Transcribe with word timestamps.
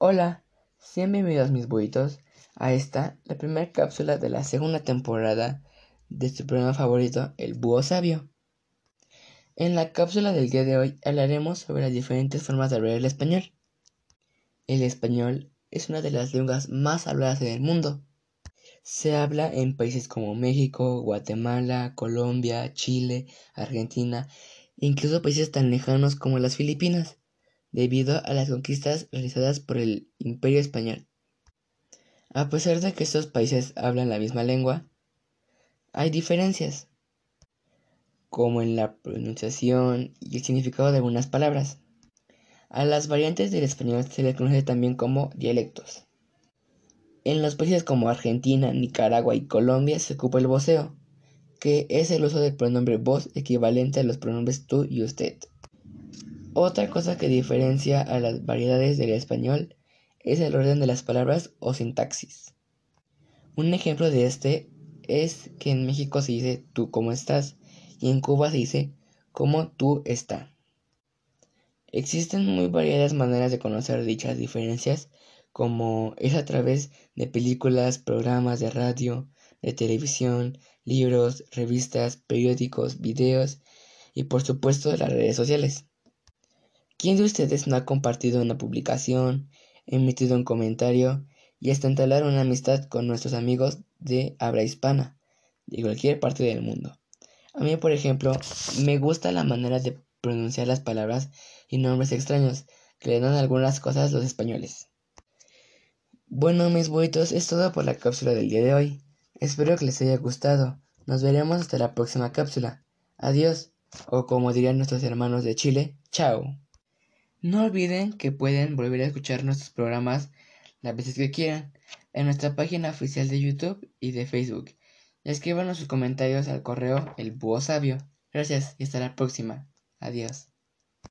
Hola, 0.00 0.44
sean 0.78 1.10
bienvenidos 1.10 1.50
mis 1.50 1.66
buitos 1.66 2.20
a 2.54 2.72
esta, 2.72 3.18
la 3.24 3.36
primera 3.36 3.72
cápsula 3.72 4.16
de 4.16 4.28
la 4.28 4.44
segunda 4.44 4.84
temporada 4.84 5.60
de 6.08 6.28
su 6.28 6.46
programa 6.46 6.72
favorito, 6.72 7.34
El 7.36 7.54
Búho 7.54 7.82
Sabio. 7.82 8.28
En 9.56 9.74
la 9.74 9.90
cápsula 9.90 10.32
del 10.32 10.50
día 10.50 10.62
de 10.62 10.76
hoy 10.76 11.00
hablaremos 11.04 11.58
sobre 11.58 11.82
las 11.82 11.90
diferentes 11.90 12.44
formas 12.44 12.70
de 12.70 12.76
hablar 12.76 12.92
el 12.92 13.06
español. 13.06 13.52
El 14.68 14.82
español 14.82 15.50
es 15.72 15.88
una 15.88 16.00
de 16.00 16.12
las 16.12 16.32
lenguas 16.32 16.68
más 16.68 17.08
habladas 17.08 17.42
en 17.42 17.48
el 17.48 17.60
mundo. 17.60 18.00
Se 18.84 19.16
habla 19.16 19.52
en 19.52 19.76
países 19.76 20.06
como 20.06 20.36
México, 20.36 21.00
Guatemala, 21.00 21.94
Colombia, 21.96 22.72
Chile, 22.72 23.26
Argentina, 23.52 24.28
incluso 24.76 25.22
países 25.22 25.50
tan 25.50 25.72
lejanos 25.72 26.14
como 26.14 26.38
las 26.38 26.54
Filipinas 26.54 27.18
debido 27.72 28.24
a 28.24 28.34
las 28.34 28.48
conquistas 28.48 29.08
realizadas 29.12 29.60
por 29.60 29.78
el 29.78 30.08
Imperio 30.18 30.60
Español. 30.60 31.06
A 32.34 32.48
pesar 32.48 32.80
de 32.80 32.92
que 32.92 33.04
estos 33.04 33.26
países 33.26 33.72
hablan 33.76 34.08
la 34.08 34.18
misma 34.18 34.44
lengua, 34.44 34.86
hay 35.92 36.10
diferencias, 36.10 36.88
como 38.28 38.62
en 38.62 38.76
la 38.76 38.96
pronunciación 38.96 40.14
y 40.20 40.36
el 40.36 40.44
significado 40.44 40.90
de 40.92 40.98
algunas 40.98 41.26
palabras. 41.26 41.78
A 42.68 42.84
las 42.84 43.08
variantes 43.08 43.50
del 43.50 43.64
español 43.64 44.04
se 44.04 44.22
les 44.22 44.36
conoce 44.36 44.62
también 44.62 44.94
como 44.94 45.30
dialectos. 45.34 46.04
En 47.24 47.42
los 47.42 47.56
países 47.56 47.82
como 47.82 48.08
Argentina, 48.08 48.72
Nicaragua 48.72 49.34
y 49.34 49.46
Colombia 49.46 49.98
se 49.98 50.14
ocupa 50.14 50.38
el 50.38 50.46
voceo, 50.46 50.94
que 51.60 51.86
es 51.88 52.10
el 52.10 52.24
uso 52.24 52.40
del 52.40 52.56
pronombre 52.56 52.98
vos 52.98 53.30
equivalente 53.34 54.00
a 54.00 54.04
los 54.04 54.18
pronombres 54.18 54.66
tú 54.66 54.86
y 54.88 55.02
usted. 55.02 55.38
Otra 56.54 56.90
cosa 56.90 57.16
que 57.18 57.28
diferencia 57.28 58.00
a 58.00 58.20
las 58.20 58.44
variedades 58.44 58.98
del 58.98 59.10
español 59.10 59.76
es 60.20 60.40
el 60.40 60.54
orden 60.54 60.80
de 60.80 60.86
las 60.86 61.02
palabras 61.02 61.52
o 61.58 61.74
sintaxis. 61.74 62.54
Un 63.56 63.74
ejemplo 63.74 64.10
de 64.10 64.26
este 64.26 64.70
es 65.08 65.50
que 65.58 65.70
en 65.70 65.86
México 65.86 66.22
se 66.22 66.32
dice 66.32 66.64
tú 66.72 66.90
cómo 66.90 67.12
estás 67.12 67.56
y 68.00 68.10
en 68.10 68.20
Cuba 68.20 68.50
se 68.50 68.58
dice 68.58 68.92
cómo 69.32 69.68
tú 69.68 70.02
está. 70.04 70.52
Existen 71.90 72.44
muy 72.44 72.68
variadas 72.68 73.14
maneras 73.14 73.50
de 73.50 73.58
conocer 73.58 74.04
dichas 74.04 74.36
diferencias, 74.36 75.08
como 75.52 76.14
es 76.18 76.34
a 76.34 76.44
través 76.44 76.90
de 77.16 77.26
películas, 77.26 77.98
programas 77.98 78.60
de 78.60 78.70
radio, 78.70 79.28
de 79.62 79.72
televisión, 79.72 80.58
libros, 80.84 81.44
revistas, 81.52 82.16
periódicos, 82.16 83.00
videos 83.00 83.60
y 84.14 84.24
por 84.24 84.42
supuesto 84.42 84.94
las 84.96 85.10
redes 85.10 85.36
sociales. 85.36 85.86
¿Quién 86.98 87.16
de 87.16 87.22
ustedes 87.22 87.68
no 87.68 87.76
ha 87.76 87.84
compartido 87.84 88.42
una 88.42 88.58
publicación, 88.58 89.48
emitido 89.86 90.34
un 90.34 90.42
comentario 90.42 91.24
y 91.60 91.70
hasta 91.70 91.86
entablar 91.86 92.24
una 92.24 92.40
amistad 92.40 92.86
con 92.86 93.06
nuestros 93.06 93.34
amigos 93.34 93.78
de 94.00 94.34
habla 94.40 94.64
hispana, 94.64 95.16
de 95.66 95.82
cualquier 95.82 96.18
parte 96.18 96.42
del 96.42 96.60
mundo? 96.60 96.98
A 97.54 97.60
mí, 97.60 97.76
por 97.76 97.92
ejemplo, 97.92 98.32
me 98.80 98.98
gusta 98.98 99.30
la 99.30 99.44
manera 99.44 99.78
de 99.78 99.96
pronunciar 100.20 100.66
las 100.66 100.80
palabras 100.80 101.30
y 101.68 101.78
nombres 101.78 102.10
extraños 102.10 102.64
que 102.98 103.10
le 103.10 103.20
dan 103.20 103.34
algunas 103.34 103.78
cosas 103.78 104.10
los 104.10 104.24
españoles. 104.24 104.88
Bueno, 106.26 106.68
mis 106.68 106.88
buitos, 106.88 107.30
es 107.30 107.46
todo 107.46 107.70
por 107.70 107.84
la 107.84 107.94
cápsula 107.94 108.32
del 108.34 108.50
día 108.50 108.64
de 108.64 108.74
hoy. 108.74 109.02
Espero 109.34 109.76
que 109.76 109.84
les 109.84 110.02
haya 110.02 110.16
gustado. 110.16 110.80
Nos 111.06 111.22
veremos 111.22 111.60
hasta 111.60 111.78
la 111.78 111.94
próxima 111.94 112.32
cápsula. 112.32 112.84
Adiós, 113.16 113.70
o 114.08 114.26
como 114.26 114.52
dirían 114.52 114.78
nuestros 114.78 115.04
hermanos 115.04 115.44
de 115.44 115.54
Chile, 115.54 115.96
chao. 116.10 116.58
No 117.40 117.64
olviden 117.64 118.12
que 118.12 118.32
pueden 118.32 118.74
volver 118.74 119.00
a 119.00 119.06
escuchar 119.06 119.44
nuestros 119.44 119.70
programas 119.70 120.30
las 120.80 120.96
veces 120.96 121.14
que 121.14 121.30
quieran 121.30 121.72
en 122.12 122.24
nuestra 122.24 122.56
página 122.56 122.90
oficial 122.90 123.28
de 123.28 123.40
YouTube 123.40 123.88
y 124.00 124.10
de 124.12 124.26
Facebook. 124.26 124.70
Y 125.22 125.30
escriban 125.30 125.72
sus 125.74 125.86
comentarios 125.86 126.48
al 126.48 126.62
correo 126.62 127.14
El 127.16 127.32
Búho 127.32 127.60
Sabio. 127.60 127.98
Gracias 128.32 128.74
y 128.78 128.84
hasta 128.84 129.00
la 129.00 129.14
próxima. 129.14 129.68
Adiós. 130.00 130.48